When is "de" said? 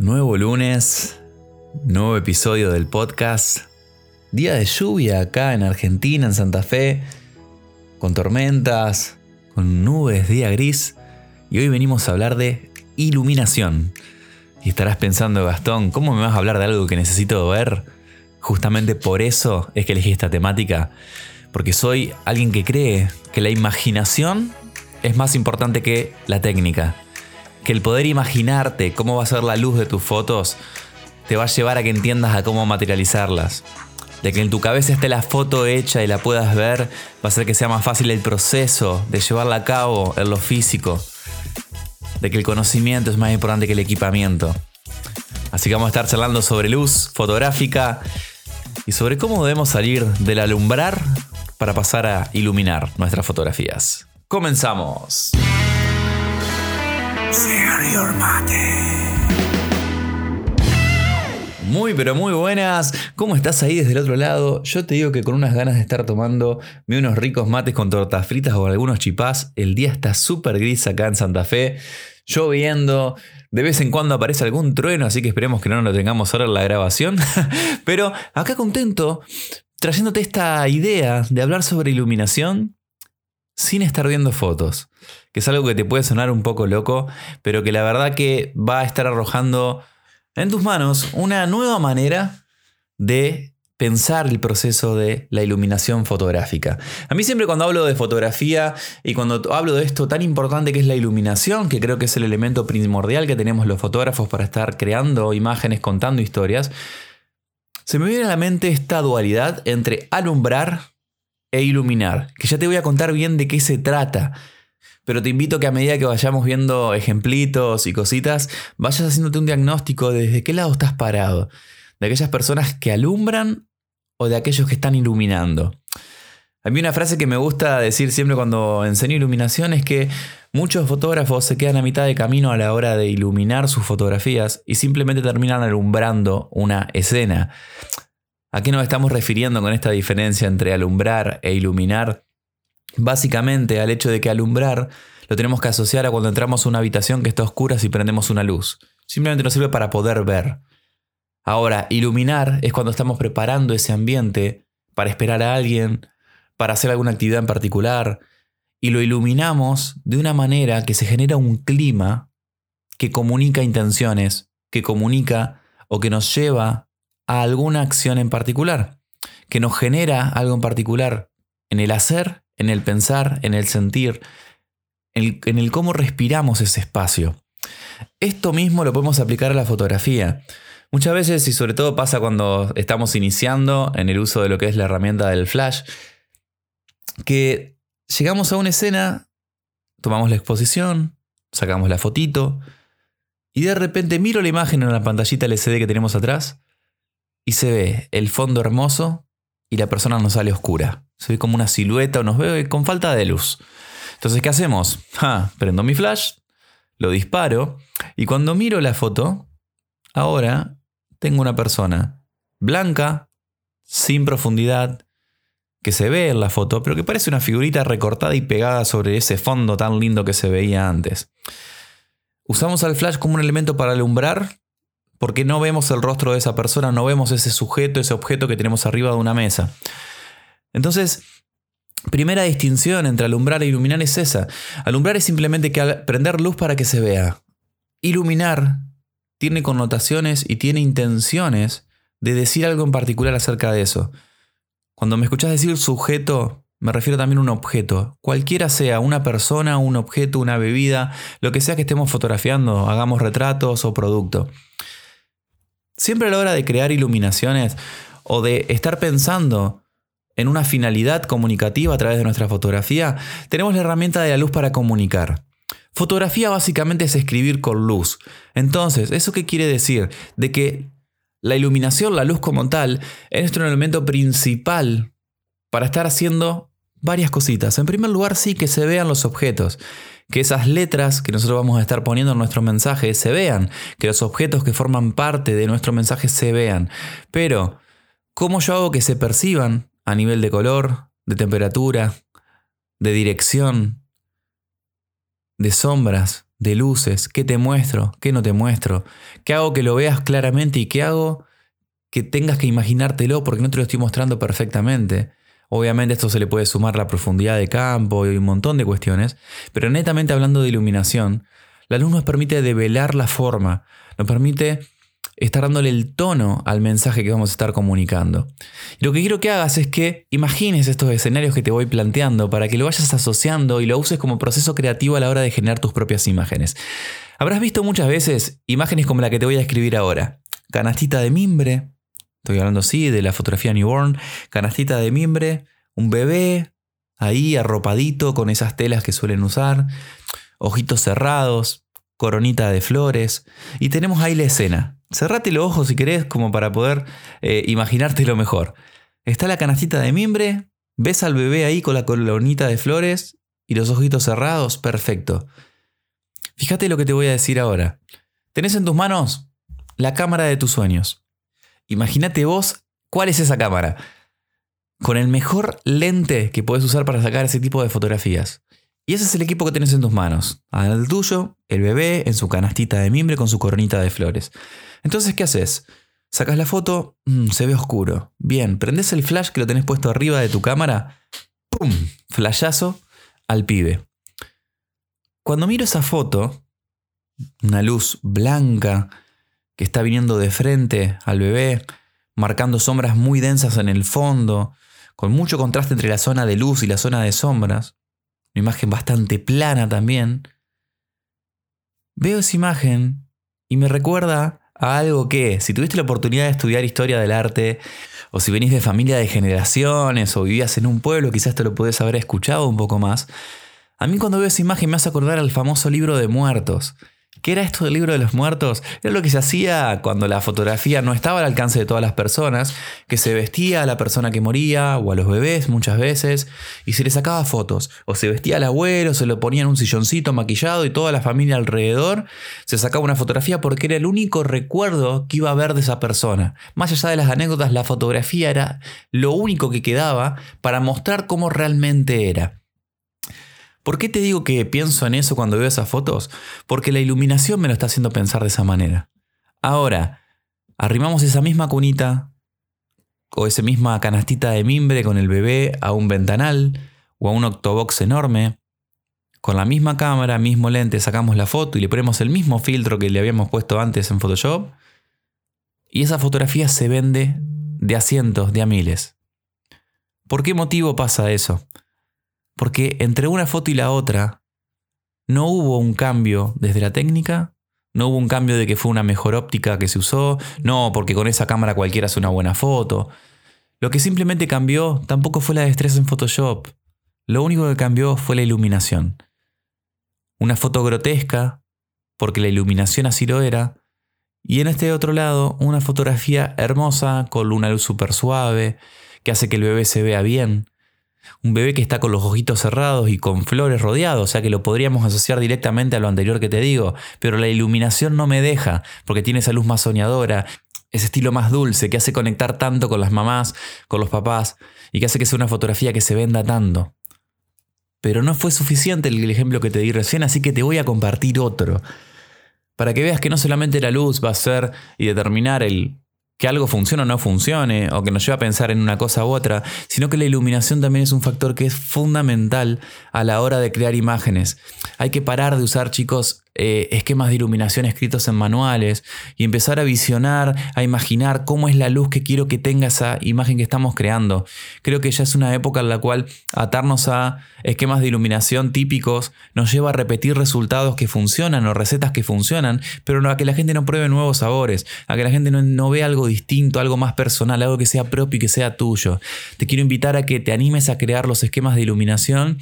4.54-4.64, 12.36-12.70, 16.56-16.64, 29.78-29.86, 34.22-34.32, 39.08-39.20, 42.20-42.30, 65.76-65.80, 73.52-73.62, 81.30-81.42, 92.98-93.54, 94.94-95.26, 97.86-97.94, 99.74-99.84, 113.36-113.48, 120.12-120.22, 121.98-122.06, 124.28-124.36, 132.04-132.14, 132.96-133.08, 144.10-144.20, 160.04-160.18, 184.42-184.50, 193.62-193.74, 203.16-203.24, 226.32-226.38, 229.10-229.16, 242.20-242.32, 243.72-243.82, 256.54-256.64, 258.40-258.64, 262.16-262.24, 264.22-264.30, 270.36-270.50, 285.54-285.66, 290.40-290.50, 291.26-291.36, 292.98-293.12, 295.58-295.70, 296.58-296.74, 307.56-307.68, 308.76-308.84, 310.62-310.68, 325.40-325.52, 331.20-331.30, 333.10-333.22, 334.96-335.10, 342.70-342.80, 350.00-350.12, 352.68-352.78, 360.44-360.56, 367.82-367.88, 373.00-373.10, 374.00-374.10, 380.40-380.48, 390.36-390.50, 396.44-396.54, 397.22-397.32, 406.44-406.50, 408.72-408.82, 409.16-409.28, 416.18-416.28, 418.12-418.18, 421.78-421.86, 435.72-435.80, 437.08-437.16, 448.42-448.48, 454.50-454.64, 467.38-467.96, 468.52-468.60, 478.58-478.66, 533.60-533.70, 535.58-535.62, 537.28-537.36, 548.00-548.08, 561.76-561.82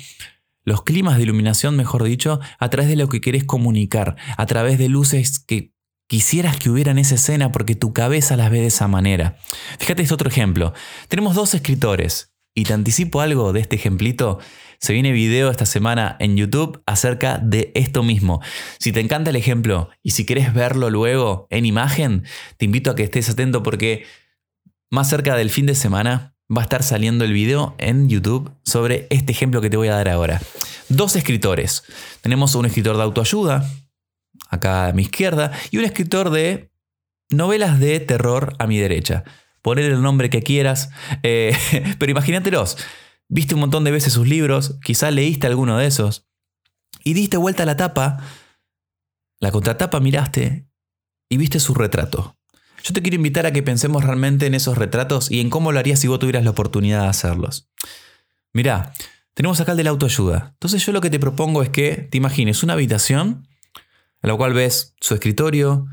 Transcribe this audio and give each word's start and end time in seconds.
los 0.69 0.83
climas 0.83 1.17
de 1.17 1.25
iluminación, 1.25 1.77
mejor 1.77 2.05
dicho, 2.05 2.41
a 2.59 2.71
través 2.71 2.89
de 2.89 2.97
lo 2.97 3.09
que 3.09 3.21
querés 3.21 3.45
comunicar, 3.45 4.17
a 4.37 4.47
través 4.47 4.79
de 4.79 4.89
luces 4.89 5.39
que 5.41 5.73
quisieras 6.09 6.57
que 6.59 6.71
hubiera 6.71 6.91
en 6.91 6.99
esa 6.99 7.17
escena 7.17 7.53
porque 7.53 7.75
tu 7.75 7.93
cabeza 7.93 8.37
las 8.37 8.51
ve 8.51 8.61
de 8.61 8.67
esa 8.67 8.89
manera. 8.89 9.37
Fíjate 9.79 10.03
este 10.03 10.15
otro 10.15 10.29
ejemplo. 10.29 10.73
Tenemos 11.09 11.35
dos 11.35 11.55
escritores 11.55 12.35
y 12.55 12.65
te 12.65 12.73
anticipo 12.73 13.21
algo 13.21 13.53
de 13.53 13.61
este 13.61 13.77
ejemplito. 13.77 14.39
Se 14.81 14.93
viene 14.93 15.13
video 15.13 15.51
esta 15.51 15.67
semana 15.67 16.17
en 16.19 16.37
YouTube 16.37 16.83
acerca 16.87 17.39
de 17.39 17.73
esto 17.75 18.03
mismo. 18.03 18.41
Si 18.79 18.93
te 18.93 19.01
encanta 19.01 19.31
el 19.31 19.37
ejemplo 19.37 19.91
y 20.03 20.13
si 20.13 20.25
querés 20.25 20.55
verlo 20.55 20.89
luego 20.91 21.47
en 21.51 21.67
imagen, 21.67 22.25
te 22.57 22.65
invito 22.65 22.91
a 22.91 22.95
que 22.95 23.03
estés 23.03 23.29
atento 23.29 23.63
porque 23.63 24.07
más 24.91 25.09
cerca 25.09 25.37
del 25.37 25.51
fin 25.51 25.67
de 25.67 25.75
semana 25.75 26.38
va 26.51 26.63
a 26.63 26.65
estar 26.65 26.83
saliendo 26.83 27.25
el 27.25 27.33
video 27.33 27.75
en 27.79 28.09
YouTube 28.09 28.51
sobre 28.65 29.07
este 29.11 29.33
ejemplo 29.33 29.61
que 29.61 29.71
te 29.71 29.77
voy 29.77 29.89
a 29.89 29.95
dar 29.95 30.09
ahora. 30.09 30.41
Dos 30.89 31.15
escritores. 31.17 31.85
Tenemos 32.23 32.55
un 32.55 32.65
escritor 32.65 32.97
de 32.97 33.03
autoayuda, 33.03 33.71
acá 34.49 34.87
a 34.87 34.93
mi 34.93 35.03
izquierda, 35.03 35.53
y 35.71 35.79
un 35.79 35.85
escritor 35.85 36.31
de 36.31 36.71
novelas 37.31 37.79
de 37.79 38.01
terror 38.01 38.55
a 38.59 38.67
mi 38.67 38.79
derecha. 38.79 39.25
Poner 39.61 39.85
el 39.85 40.01
nombre 40.01 40.31
que 40.31 40.43
quieras, 40.43 40.91
eh, 41.23 41.55
pero 41.99 42.11
imagínatelos. 42.11 42.79
Viste 43.29 43.55
un 43.55 43.61
montón 43.61 43.85
de 43.85 43.91
veces 43.91 44.15
sus 44.15 44.27
libros, 44.27 44.79
quizá 44.83 45.11
leíste 45.11 45.47
alguno 45.47 45.77
de 45.77 45.87
esos, 45.87 46.27
y 47.05 47.13
diste 47.13 47.37
vuelta 47.37 47.65
a 47.65 47.67
la 47.67 47.77
tapa, 47.77 48.25
la 49.39 49.51
contratapa 49.51 50.01
miraste 50.01 50.67
y 51.29 51.37
viste 51.37 51.61
su 51.61 51.75
retrato. 51.75 52.38
Yo 52.83 52.95
te 52.95 53.03
quiero 53.03 53.17
invitar 53.17 53.47
a 53.47 53.53
que 53.53 53.63
pensemos 53.63 54.05
realmente 54.05 54.47
en 54.47 54.55
esos 54.55 54.79
retratos 54.79 55.31
y 55.31 55.41
en 55.41 55.51
cómo 55.51 55.73
lo 55.73 55.79
harías 55.79 56.01
si 56.01 56.09
vos 56.09 56.19
tuvieras 56.19 56.45
la 56.45 56.51
oportunidad 56.51 57.03
de 57.03 57.09
hacerlos. 57.09 57.69
Mirá, 58.53 58.93
tenemos 59.35 59.61
acá 59.61 59.73
el 59.73 59.79
de 59.79 59.85
la 59.85 59.91
autoayuda. 59.91 60.51
Entonces 60.55 60.85
yo 60.85 60.93
lo 60.93 61.01
que 61.01 61.11
te 61.11 61.21
propongo 61.21 61.63
es 61.63 61.69
que 61.69 62.09
te 62.11 62.19
imagines 62.19 62.63
una 62.63 62.73
habitación 62.75 63.47
en 64.23 64.31
la 64.31 64.37
cual 64.37 64.53
ves 64.53 64.95
su 65.01 65.15
escritorio, 65.15 65.87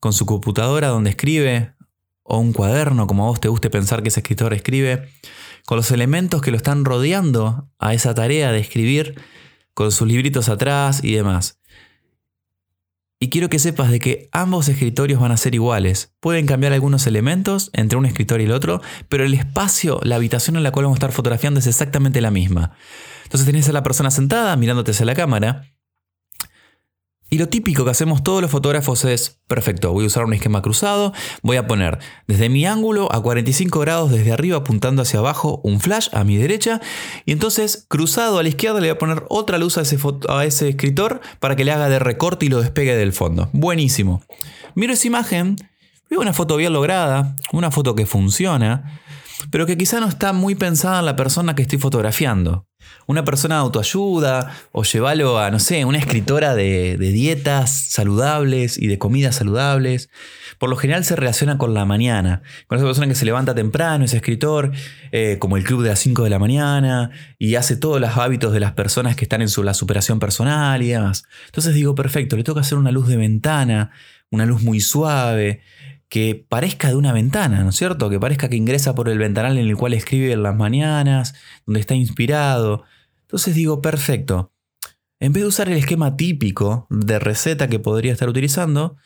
con 0.00 0.12
su 0.12 0.26
computadora 0.26 0.88
donde 0.88 1.10
escribe, 1.10 1.74
o 2.22 2.38
un 2.38 2.52
cuaderno 2.52 3.06
como 3.06 3.24
a 3.24 3.30
vos 3.30 3.40
te 3.40 3.48
guste 3.48 3.70
pensar 3.70 4.02
que 4.02 4.10
ese 4.10 4.20
escritor 4.20 4.54
escribe, 4.54 5.08
con 5.66 5.76
los 5.76 5.90
elementos 5.90 6.40
que 6.40 6.50
lo 6.50 6.56
están 6.56 6.84
rodeando 6.84 7.68
a 7.78 7.94
esa 7.94 8.14
tarea 8.14 8.52
de 8.52 8.60
escribir, 8.60 9.20
con 9.74 9.92
sus 9.92 10.06
libritos 10.06 10.48
atrás 10.48 11.02
y 11.02 11.12
demás. 11.12 11.57
Y 13.20 13.30
quiero 13.30 13.48
que 13.48 13.58
sepas 13.58 13.90
de 13.90 13.98
que 13.98 14.28
ambos 14.30 14.68
escritorios 14.68 15.20
van 15.20 15.32
a 15.32 15.36
ser 15.36 15.54
iguales. 15.54 16.14
Pueden 16.20 16.46
cambiar 16.46 16.72
algunos 16.72 17.04
elementos 17.08 17.70
entre 17.72 17.98
un 17.98 18.06
escritorio 18.06 18.46
y 18.46 18.48
el 18.48 18.54
otro, 18.54 18.80
pero 19.08 19.24
el 19.24 19.34
espacio, 19.34 19.98
la 20.04 20.14
habitación 20.14 20.54
en 20.56 20.62
la 20.62 20.70
cual 20.70 20.84
vamos 20.84 20.96
a 20.96 21.00
estar 21.00 21.12
fotografiando 21.12 21.58
es 21.58 21.66
exactamente 21.66 22.20
la 22.20 22.30
misma. 22.30 22.76
Entonces 23.24 23.44
tenés 23.44 23.68
a 23.68 23.72
la 23.72 23.82
persona 23.82 24.12
sentada 24.12 24.56
mirándote 24.56 24.92
hacia 24.92 25.04
la 25.04 25.16
cámara 25.16 25.77
y 27.30 27.38
lo 27.38 27.48
típico 27.48 27.84
que 27.84 27.90
hacemos 27.90 28.22
todos 28.22 28.40
los 28.40 28.50
fotógrafos 28.50 29.04
es, 29.04 29.40
perfecto, 29.46 29.92
voy 29.92 30.04
a 30.04 30.06
usar 30.06 30.24
un 30.24 30.32
esquema 30.32 30.62
cruzado, 30.62 31.12
voy 31.42 31.58
a 31.58 31.66
poner 31.66 31.98
desde 32.26 32.48
mi 32.48 32.64
ángulo 32.64 33.12
a 33.12 33.22
45 33.22 33.80
grados 33.80 34.10
desde 34.10 34.32
arriba 34.32 34.58
apuntando 34.58 35.02
hacia 35.02 35.20
abajo 35.20 35.60
un 35.62 35.80
flash 35.80 36.08
a 36.12 36.24
mi 36.24 36.36
derecha 36.36 36.80
y 37.26 37.32
entonces 37.32 37.84
cruzado 37.88 38.38
a 38.38 38.42
la 38.42 38.48
izquierda 38.48 38.80
le 38.80 38.88
voy 38.88 38.96
a 38.96 38.98
poner 38.98 39.24
otra 39.28 39.58
luz 39.58 39.76
a 39.76 39.82
ese, 39.82 40.68
escritor 40.68 41.20
para 41.38 41.54
que 41.54 41.64
le 41.64 41.72
haga 41.72 41.88
de 41.88 41.98
recorte 41.98 42.46
y 42.46 42.48
lo 42.48 42.60
despegue 42.60 42.96
del 42.96 43.12
fondo. 43.12 43.50
Buenísimo. 43.52 44.22
Miro 44.74 44.92
esa 44.94 45.06
imagen, 45.06 45.56
veo 46.08 46.20
una 46.20 46.32
foto 46.32 46.56
bien 46.56 46.72
lograda, 46.72 47.36
una 47.52 47.70
foto 47.70 47.94
que 47.94 48.06
funciona, 48.06 49.00
pero 49.50 49.66
que 49.66 49.76
quizá 49.76 50.00
no 50.00 50.08
está 50.08 50.32
muy 50.32 50.54
pensada 50.54 51.00
en 51.00 51.06
la 51.06 51.16
persona 51.16 51.54
que 51.54 51.62
estoy 51.62 51.78
fotografiando. 51.78 52.67
Una 53.06 53.24
persona 53.24 53.56
de 53.56 53.60
autoayuda 53.62 54.52
o 54.72 54.84
llevarlo 54.84 55.38
a, 55.38 55.50
no 55.50 55.58
sé, 55.58 55.84
una 55.84 55.98
escritora 55.98 56.54
de, 56.54 56.96
dietas 56.98 57.70
saludables 57.70 58.78
y 58.78 58.86
de 58.86 58.98
comidas 58.98 59.36
saludables. 59.36 60.10
Por 60.58 60.68
lo 60.68 60.76
general 60.76 61.04
se 61.04 61.16
relaciona 61.16 61.56
con 61.56 61.72
la 61.74 61.84
mañana, 61.84 62.42
con 62.66 62.78
esa 62.78 62.86
persona 62.86 63.06
que 63.06 63.14
se 63.14 63.24
levanta 63.24 63.54
temprano, 63.54 64.04
ese 64.04 64.16
escritor, 64.16 64.72
eh, 65.12 65.36
como 65.38 65.56
el 65.56 65.64
club 65.64 65.82
de 65.82 65.90
las 65.90 66.00
5 66.00 66.24
de 66.24 66.30
la 66.30 66.38
mañana, 66.38 67.10
y 67.38 67.54
hace 67.54 67.76
todos 67.76 68.00
los 68.00 68.16
hábitos 68.16 68.52
de 68.52 68.60
las 68.60 68.72
personas 68.72 69.16
que 69.16 69.24
están 69.24 69.42
en 69.42 69.48
su, 69.48 69.62
la 69.62 69.74
superación 69.74 70.18
personal 70.18 70.82
y 70.82 70.88
demás. 70.88 71.24
Entonces 71.46 71.74
digo, 71.74 71.94
perfecto, 71.94 72.36
le 72.36 72.44
toca 72.44 72.60
hacer 72.60 72.76
una 72.76 72.90
luz 72.90 73.08
de 73.08 73.16
ventana, 73.16 73.90
una 74.30 74.46
luz 74.46 74.62
muy 74.62 74.80
suave, 74.80 75.62
que 76.08 76.46
parezca 76.48 76.88
de 76.88 76.96
una 76.96 77.12
ventana, 77.12 77.62
¿no 77.62 77.70
es 77.70 77.76
cierto? 77.76 78.08
Que 78.08 78.18
parezca 78.18 78.48
que 78.48 78.56
ingresa 78.56 78.94
por 78.94 79.08
el 79.08 79.18
ventanal 79.18 79.58
en 79.58 79.66
el 79.66 79.76
cual 79.76 79.94
escribe 79.94 80.32
en 80.32 80.42
las 80.42 80.56
mañanas, 80.56 81.34
donde 81.66 81.80
está 81.80 81.94
inspirado. 81.94 82.84
Entonces 83.22 83.54
digo, 83.54 83.82
perfecto. 83.82 84.52
En 85.20 85.32
vez 85.32 85.42
de 85.42 85.48
usar 85.48 85.68
el 85.68 85.76
esquema 85.76 86.16
típico 86.16 86.86
de 86.90 87.18
receta 87.18 87.68
que 87.68 87.78
podría 87.78 88.12
estar 88.12 88.28
utilizando, 88.28 88.96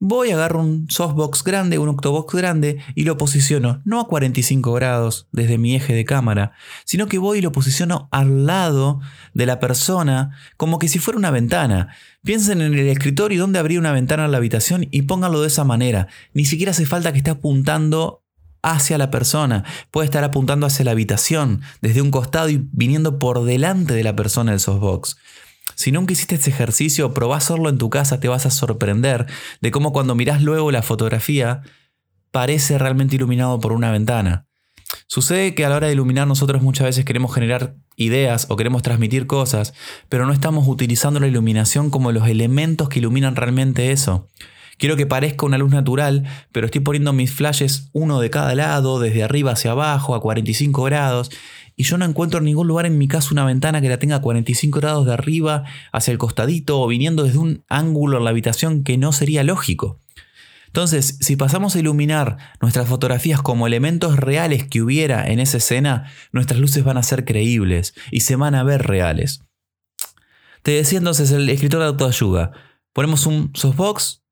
voy 0.00 0.30
a 0.30 0.34
agarrar 0.34 0.60
un 0.60 0.88
softbox 0.88 1.42
grande, 1.42 1.78
un 1.78 1.88
octobox 1.88 2.34
grande 2.34 2.78
y 2.94 3.04
lo 3.04 3.16
posiciono 3.16 3.82
no 3.84 4.00
a 4.00 4.06
45 4.06 4.72
grados 4.72 5.28
desde 5.32 5.58
mi 5.58 5.74
eje 5.74 5.94
de 5.94 6.04
cámara, 6.04 6.52
sino 6.84 7.06
que 7.06 7.18
voy 7.18 7.38
y 7.38 7.42
lo 7.42 7.52
posiciono 7.52 8.08
al 8.12 8.46
lado 8.46 9.00
de 9.34 9.46
la 9.46 9.58
persona 9.60 10.30
como 10.56 10.78
que 10.78 10.88
si 10.88 10.98
fuera 10.98 11.18
una 11.18 11.30
ventana. 11.30 11.94
Piensen 12.22 12.60
en 12.60 12.74
el 12.74 12.88
escritorio 12.88 13.40
donde 13.40 13.58
habría 13.58 13.78
una 13.78 13.92
ventana 13.92 14.26
en 14.26 14.32
la 14.32 14.38
habitación 14.38 14.86
y 14.90 15.02
pónganlo 15.02 15.40
de 15.40 15.48
esa 15.48 15.64
manera. 15.64 16.08
Ni 16.32 16.44
siquiera 16.44 16.70
hace 16.70 16.86
falta 16.86 17.12
que 17.12 17.18
esté 17.18 17.30
apuntando 17.30 18.24
hacia 18.62 18.98
la 18.98 19.10
persona, 19.10 19.64
puede 19.90 20.06
estar 20.06 20.24
apuntando 20.24 20.66
hacia 20.66 20.84
la 20.84 20.90
habitación, 20.90 21.62
desde 21.80 22.02
un 22.02 22.10
costado 22.10 22.48
y 22.48 22.68
viniendo 22.72 23.18
por 23.18 23.44
delante 23.44 23.94
de 23.94 24.02
la 24.02 24.16
persona 24.16 24.50
del 24.50 24.60
softbox. 24.60 25.16
Si 25.78 25.92
nunca 25.92 26.12
hiciste 26.12 26.34
este 26.34 26.50
ejercicio, 26.50 27.14
probá 27.14 27.36
hacerlo 27.36 27.68
en 27.68 27.78
tu 27.78 27.88
casa, 27.88 28.18
te 28.18 28.26
vas 28.26 28.46
a 28.46 28.50
sorprender 28.50 29.26
de 29.60 29.70
cómo 29.70 29.92
cuando 29.92 30.16
mirás 30.16 30.42
luego 30.42 30.72
la 30.72 30.82
fotografía 30.82 31.62
parece 32.32 32.78
realmente 32.78 33.14
iluminado 33.14 33.60
por 33.60 33.70
una 33.70 33.92
ventana. 33.92 34.48
Sucede 35.06 35.54
que 35.54 35.64
a 35.64 35.68
la 35.68 35.76
hora 35.76 35.86
de 35.86 35.92
iluminar 35.92 36.26
nosotros 36.26 36.62
muchas 36.62 36.86
veces 36.86 37.04
queremos 37.04 37.32
generar 37.32 37.76
ideas 37.94 38.46
o 38.48 38.56
queremos 38.56 38.82
transmitir 38.82 39.28
cosas, 39.28 39.72
pero 40.08 40.26
no 40.26 40.32
estamos 40.32 40.66
utilizando 40.66 41.20
la 41.20 41.28
iluminación 41.28 41.90
como 41.90 42.10
los 42.10 42.26
elementos 42.26 42.88
que 42.88 42.98
iluminan 42.98 43.36
realmente 43.36 43.92
eso. 43.92 44.26
Quiero 44.78 44.96
que 44.96 45.06
parezca 45.06 45.46
una 45.46 45.58
luz 45.58 45.70
natural, 45.70 46.24
pero 46.50 46.66
estoy 46.66 46.80
poniendo 46.80 47.12
mis 47.12 47.32
flashes 47.32 47.88
uno 47.92 48.18
de 48.18 48.30
cada 48.30 48.56
lado, 48.56 48.98
desde 48.98 49.22
arriba 49.22 49.52
hacia 49.52 49.70
abajo, 49.70 50.16
a 50.16 50.20
45 50.20 50.82
grados, 50.82 51.30
y 51.78 51.84
yo 51.84 51.96
no 51.96 52.04
encuentro 52.04 52.40
en 52.40 52.44
ningún 52.44 52.66
lugar 52.66 52.86
en 52.86 52.98
mi 52.98 53.06
casa 53.06 53.28
una 53.30 53.44
ventana 53.44 53.80
que 53.80 53.88
la 53.88 54.00
tenga 54.00 54.20
45 54.20 54.80
grados 54.80 55.06
de 55.06 55.12
arriba 55.12 55.62
hacia 55.92 56.10
el 56.10 56.18
costadito 56.18 56.80
o 56.80 56.88
viniendo 56.88 57.22
desde 57.22 57.38
un 57.38 57.64
ángulo 57.68 58.18
en 58.18 58.24
la 58.24 58.30
habitación 58.30 58.82
que 58.82 58.98
no 58.98 59.12
sería 59.12 59.44
lógico. 59.44 60.00
Entonces, 60.66 61.18
si 61.20 61.36
pasamos 61.36 61.76
a 61.76 61.78
iluminar 61.78 62.36
nuestras 62.60 62.88
fotografías 62.88 63.40
como 63.42 63.68
elementos 63.68 64.16
reales 64.16 64.66
que 64.66 64.82
hubiera 64.82 65.28
en 65.30 65.38
esa 65.38 65.58
escena, 65.58 66.10
nuestras 66.32 66.58
luces 66.58 66.82
van 66.82 66.96
a 66.96 67.04
ser 67.04 67.24
creíbles 67.24 67.94
y 68.10 68.20
se 68.20 68.34
van 68.34 68.56
a 68.56 68.64
ver 68.64 68.82
reales. 68.82 69.44
Te 70.64 70.72
decía 70.72 70.98
entonces 70.98 71.30
el 71.30 71.48
escritor 71.48 71.78
de 71.78 71.86
autoayuda, 71.86 72.50
ponemos 72.92 73.24
un 73.24 73.52
softbox 73.54 74.24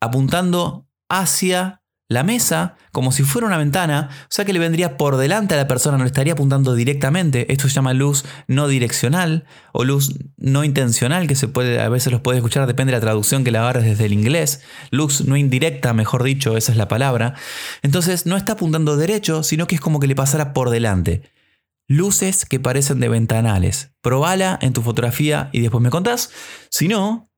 apuntando 0.00 0.88
hacia 1.08 1.80
la 2.08 2.22
mesa 2.22 2.76
como 2.92 3.12
si 3.12 3.24
fuera 3.24 3.46
una 3.46 3.58
ventana, 3.58 4.08
o 4.22 4.26
sea 4.30 4.44
que 4.44 4.52
le 4.52 4.58
vendría 4.58 4.96
por 4.96 5.16
delante 5.16 5.54
a 5.54 5.56
la 5.56 5.68
persona, 5.68 5.98
no 5.98 6.04
le 6.04 6.08
estaría 6.08 6.32
apuntando 6.32 6.74
directamente. 6.74 7.52
Esto 7.52 7.68
se 7.68 7.74
llama 7.74 7.92
luz 7.92 8.24
no 8.46 8.68
direccional 8.68 9.44
o 9.72 9.84
luz 9.84 10.14
no 10.36 10.64
intencional, 10.64 11.26
que 11.26 11.34
se 11.34 11.48
puede, 11.48 11.80
a 11.80 11.88
veces 11.88 12.12
los 12.12 12.20
puede 12.20 12.38
escuchar, 12.38 12.66
depende 12.66 12.92
de 12.92 12.98
la 12.98 13.02
traducción 13.02 13.44
que 13.44 13.50
la 13.50 13.60
agarres 13.60 13.84
desde 13.84 14.06
el 14.06 14.12
inglés. 14.12 14.62
Luz 14.90 15.26
no 15.26 15.36
indirecta, 15.36 15.92
mejor 15.92 16.22
dicho, 16.22 16.56
esa 16.56 16.72
es 16.72 16.78
la 16.78 16.88
palabra. 16.88 17.34
Entonces 17.82 18.24
no 18.24 18.36
está 18.36 18.52
apuntando 18.52 18.96
derecho, 18.96 19.42
sino 19.42 19.66
que 19.66 19.74
es 19.74 19.80
como 19.80 20.00
que 20.00 20.06
le 20.06 20.14
pasara 20.14 20.52
por 20.52 20.70
delante. 20.70 21.22
Luces 21.88 22.46
que 22.46 22.58
parecen 22.58 22.98
de 22.98 23.08
ventanales. 23.08 23.92
Probala 24.00 24.58
en 24.60 24.72
tu 24.72 24.82
fotografía 24.82 25.50
y 25.52 25.60
después 25.60 25.82
me 25.82 25.90
contás. 25.90 26.30
Si 26.70 26.88
no, 26.88 27.30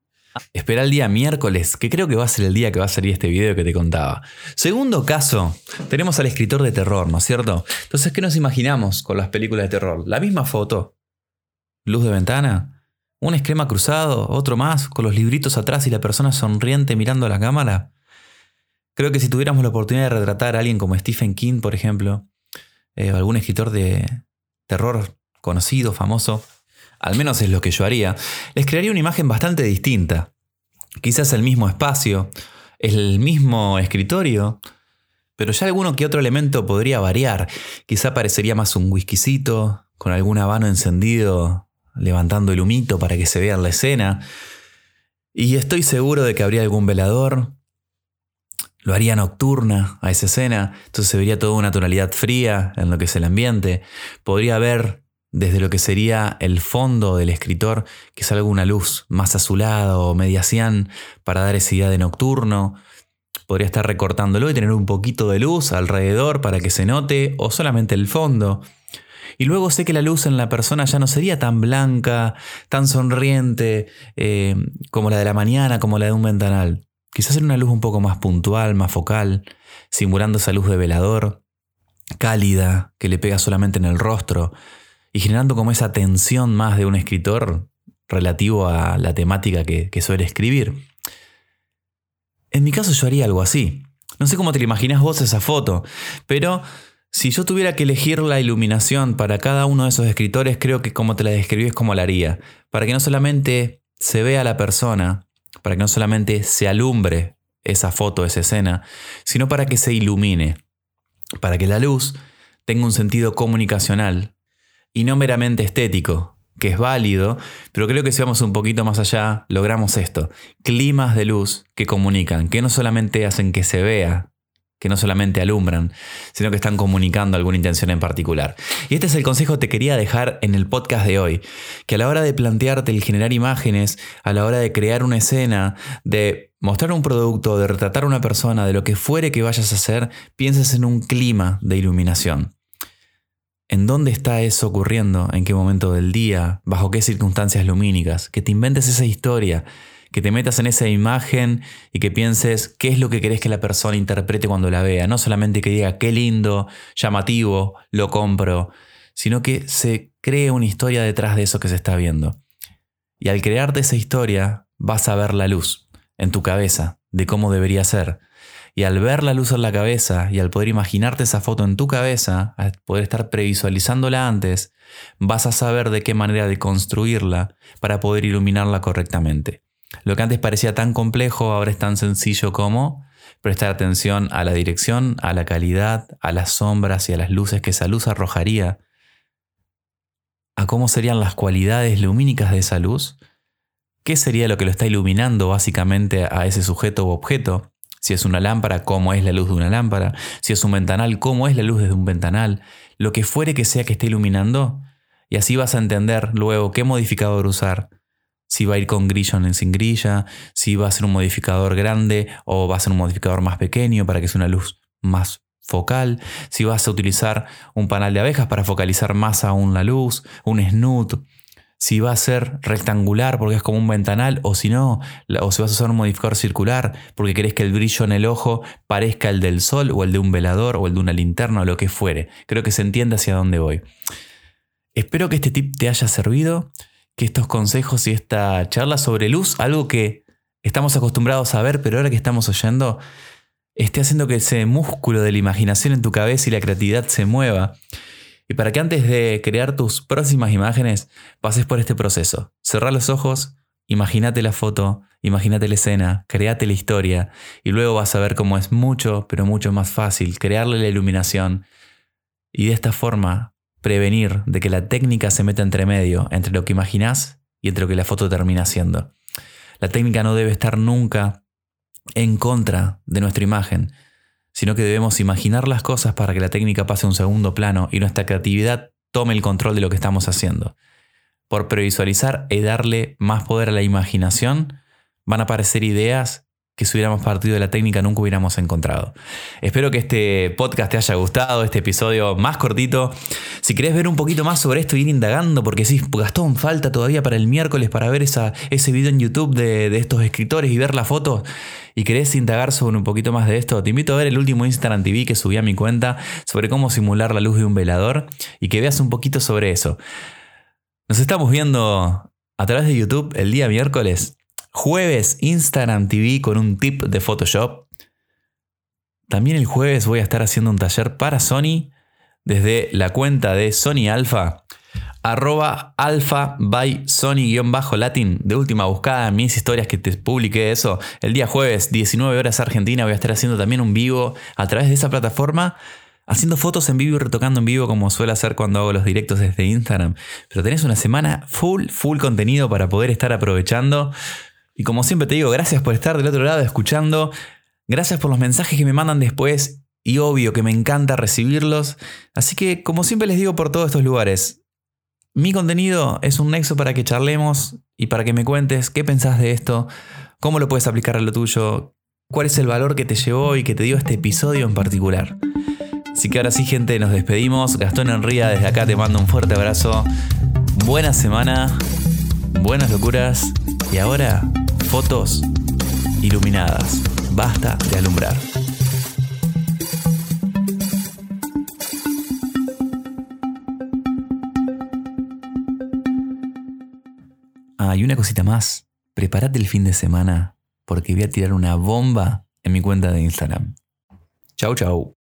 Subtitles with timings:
[0.53, 2.89] Espera el día miércoles, que creo que va a ser el día que va a
[2.89, 4.21] salir este video que te contaba.
[4.55, 5.55] Segundo caso,
[5.89, 7.65] tenemos al escritor de terror, ¿no es cierto?
[7.83, 10.03] Entonces, ¿qué nos imaginamos con las películas de terror?
[10.07, 10.95] La misma foto,
[11.85, 12.85] luz de ventana,
[13.21, 17.29] un esquema cruzado, otro más, con los libritos atrás y la persona sonriente mirando a
[17.29, 17.91] la cámara.
[18.95, 22.27] Creo que si tuviéramos la oportunidad de retratar a alguien como Stephen King, por ejemplo,
[22.95, 24.05] eh, algún escritor de
[24.67, 26.43] terror conocido, famoso,
[26.99, 28.15] al menos es lo que yo haría,
[28.55, 30.33] les crearía una imagen bastante distinta.
[31.01, 32.29] Quizás el mismo espacio,
[32.79, 34.59] el mismo escritorio,
[35.35, 37.47] pero ya alguno que otro elemento podría variar.
[37.85, 43.39] Quizá parecería más un whiskycito, con algún habano encendido, levantando el humito para que se
[43.39, 44.19] vea la escena.
[45.33, 47.53] Y estoy seguro de que habría algún velador.
[48.79, 52.97] Lo haría nocturna a esa escena, entonces se vería toda una tonalidad fría en lo
[52.97, 53.81] que es el ambiente.
[54.23, 59.35] Podría haber desde lo que sería el fondo del escritor, que salga una luz más
[59.35, 60.89] azulada o media cian
[61.23, 62.75] para dar esa idea de nocturno.
[63.47, 67.51] Podría estar recortándolo y tener un poquito de luz alrededor para que se note, o
[67.51, 68.61] solamente el fondo.
[69.37, 72.35] Y luego sé que la luz en la persona ya no sería tan blanca,
[72.67, 74.55] tan sonriente, eh,
[74.91, 76.87] como la de la mañana, como la de un ventanal.
[77.13, 79.43] Quizás era una luz un poco más puntual, más focal,
[79.89, 81.43] simulando esa luz de velador,
[82.17, 84.51] cálida, que le pega solamente en el rostro,
[85.11, 87.69] y generando como esa tensión más de un escritor
[88.07, 90.73] relativo a la temática que, suele escribir.
[92.51, 93.83] En mi caso yo haría algo así.
[94.19, 95.83] No sé cómo te lo imaginas vos esa foto,
[96.25, 96.61] pero
[97.11, 100.93] si yo tuviera que elegir la iluminación para cada uno de esos escritores, creo que
[100.93, 102.39] como te la describí es como la haría.
[102.69, 105.27] Para que no solamente se vea la persona,
[105.61, 108.83] para que no solamente se alumbre esa foto, esa escena,
[109.23, 110.57] sino para que se ilumine,
[111.39, 112.15] para que la luz
[112.65, 114.35] tenga un sentido comunicacional
[114.93, 117.37] y no meramente estético, que es válido,
[117.71, 120.29] pero creo que si vamos un poquito más allá, logramos esto.
[120.63, 124.31] Climas de luz que comunican, que no solamente hacen que se vea,
[124.79, 125.91] que no solamente alumbran,
[126.33, 128.55] sino que están comunicando alguna intención en particular.
[128.89, 131.41] Y este es el consejo que te quería dejar en el podcast de hoy,
[131.85, 135.17] que a la hora de plantearte el generar imágenes, a la hora de crear una
[135.17, 139.43] escena, de mostrar un producto, de retratar a una persona, de lo que fuere que
[139.43, 142.58] vayas a hacer, pienses en un clima de iluminación.
[143.71, 145.29] ¿En dónde está eso ocurriendo?
[145.31, 146.59] ¿En qué momento del día?
[146.65, 148.27] ¿Bajo qué circunstancias lumínicas?
[148.27, 149.63] Que te inventes esa historia,
[150.11, 151.61] que te metas en esa imagen
[151.93, 155.05] y que pienses qué es lo que querés que la persona interprete cuando la vea.
[155.05, 158.71] No solamente que diga qué lindo, llamativo, lo compro,
[159.13, 162.41] sino que se cree una historia detrás de eso que se está viendo.
[163.19, 167.51] Y al crearte esa historia, vas a ver la luz en tu cabeza de cómo
[167.51, 168.19] debería ser
[168.75, 171.75] y al ver la luz en la cabeza y al poder imaginarte esa foto en
[171.75, 174.73] tu cabeza, al poder estar previsualizándola antes,
[175.17, 179.63] vas a saber de qué manera de construirla para poder iluminarla correctamente.
[180.03, 183.03] Lo que antes parecía tan complejo ahora es tan sencillo como
[183.41, 187.61] prestar atención a la dirección, a la calidad, a las sombras y a las luces
[187.61, 188.79] que esa luz arrojaría,
[190.55, 193.17] a cómo serían las cualidades lumínicas de esa luz,
[194.09, 198.25] qué sería lo que lo está iluminando básicamente a ese sujeto u objeto, si es
[198.25, 200.15] una lámpara, cómo es la luz de una lámpara.
[200.41, 202.63] Si es un ventanal, cómo es la luz de un ventanal.
[202.97, 204.81] Lo que fuere que sea que esté iluminando.
[205.29, 207.89] Y así vas a entender luego qué modificador usar.
[208.47, 211.75] Si va a ir con grilla o sin grilla, si va a ser un modificador
[211.75, 215.43] grande o va a ser un modificador más pequeño para que sea una luz más
[215.59, 216.19] focal,
[216.49, 217.45] si vas a utilizar
[217.75, 221.23] un panal de abejas para focalizar más aún la luz, un snoot,
[221.79, 224.99] si va a ser rectangular porque es como un ventanal o si no,
[225.39, 228.25] o si vas a usar un modificador circular porque querés que el brillo en el
[228.25, 231.61] ojo parezca el del sol o el de un velador o el de una linterna
[231.61, 232.27] o lo que fuere.
[232.47, 233.81] Creo que se entiende hacia dónde voy.
[234.93, 236.73] Espero que este tip te haya servido,
[237.15, 240.25] que estos consejos y esta charla sobre luz, algo que
[240.63, 242.99] estamos acostumbrados a ver, pero ahora que estamos oyendo,
[243.75, 247.25] esté haciendo que ese músculo de la imaginación en tu cabeza y la creatividad se
[247.25, 247.75] mueva
[248.49, 251.09] y para que antes de crear tus próximas imágenes
[251.39, 252.51] pases por este proceso.
[252.63, 253.55] Cerrar los ojos,
[253.87, 257.29] imagínate la foto, imagínate la escena, créate la historia
[257.63, 261.65] y luego vas a ver cómo es mucho, pero mucho más fácil crearle la iluminación
[262.51, 266.65] y de esta forma prevenir de que la técnica se meta entre medio entre lo
[266.65, 269.13] que imaginas y entre lo que la foto termina siendo.
[269.79, 271.43] La técnica no debe estar nunca
[272.15, 273.91] en contra de nuestra imagen,
[274.59, 277.87] sino que debemos imaginar las cosas para que la técnica pase a un segundo plano
[277.93, 280.75] y nuestra creatividad tome el control de lo que estamos haciendo.
[281.47, 284.73] Por previsualizar y darle más poder a la imaginación,
[285.25, 286.48] van a aparecer ideas
[286.79, 289.13] que si hubiéramos partido de la técnica nunca hubiéramos encontrado.
[289.59, 293.11] Espero que este podcast te haya gustado, este episodio más cortito.
[293.59, 297.21] Si querés ver un poquito más sobre esto ir indagando, porque sí, Gastón, falta todavía
[297.21, 300.77] para el miércoles para ver esa, ese video en YouTube de, de estos escritores y
[300.77, 301.43] ver la foto,
[301.95, 304.65] y querés indagar sobre un poquito más de esto, te invito a ver el último
[304.65, 306.15] Instagram TV que subí a mi cuenta
[306.45, 308.27] sobre cómo simular la luz de un velador
[308.61, 309.97] y que veas un poquito sobre eso.
[311.09, 314.38] Nos estamos viendo a través de YouTube el día miércoles.
[314.81, 317.89] Jueves Instagram TV con un tip de Photoshop.
[319.27, 321.89] También el jueves voy a estar haciendo un taller para Sony
[322.45, 324.63] desde la cuenta de Sony Alpha
[325.21, 328.39] arroba alfa by Sony-latin.
[328.41, 330.97] De última buscada, mis historias que te publiqué eso.
[331.19, 334.87] El día jueves, 19 horas Argentina, voy a estar haciendo también un vivo a través
[334.87, 335.75] de esa plataforma.
[336.25, 339.39] Haciendo fotos en vivo y retocando en vivo como suelo hacer cuando hago los directos
[339.39, 340.13] desde Instagram.
[340.47, 344.13] Pero tenés una semana full, full contenido para poder estar aprovechando.
[344.79, 347.33] Y como siempre te digo, gracias por estar del otro lado escuchando.
[347.89, 349.81] Gracias por los mensajes que me mandan después.
[350.05, 351.97] Y obvio que me encanta recibirlos.
[352.33, 354.63] Así que, como siempre les digo por todos estos lugares,
[355.33, 359.37] mi contenido es un nexo para que charlemos y para que me cuentes qué pensás
[359.37, 359.89] de esto,
[360.39, 361.97] cómo lo puedes aplicar a lo tuyo,
[362.29, 365.37] cuál es el valor que te llevó y que te dio este episodio en particular.
[366.13, 367.75] Así que ahora sí, gente, nos despedimos.
[367.75, 370.05] Gastón Enría, desde acá te mando un fuerte abrazo.
[370.85, 371.77] Buena semana,
[372.61, 373.51] buenas locuras
[373.91, 374.49] y ahora
[374.89, 375.43] fotos
[376.23, 377.03] iluminadas.
[377.33, 378.35] Basta de alumbrar.
[387.77, 388.87] Ah, y una cosita más.
[389.13, 393.21] Prepárate el fin de semana porque voy a tirar una bomba en mi cuenta de
[393.21, 393.75] Instagram.
[394.57, 395.18] Chau, chau.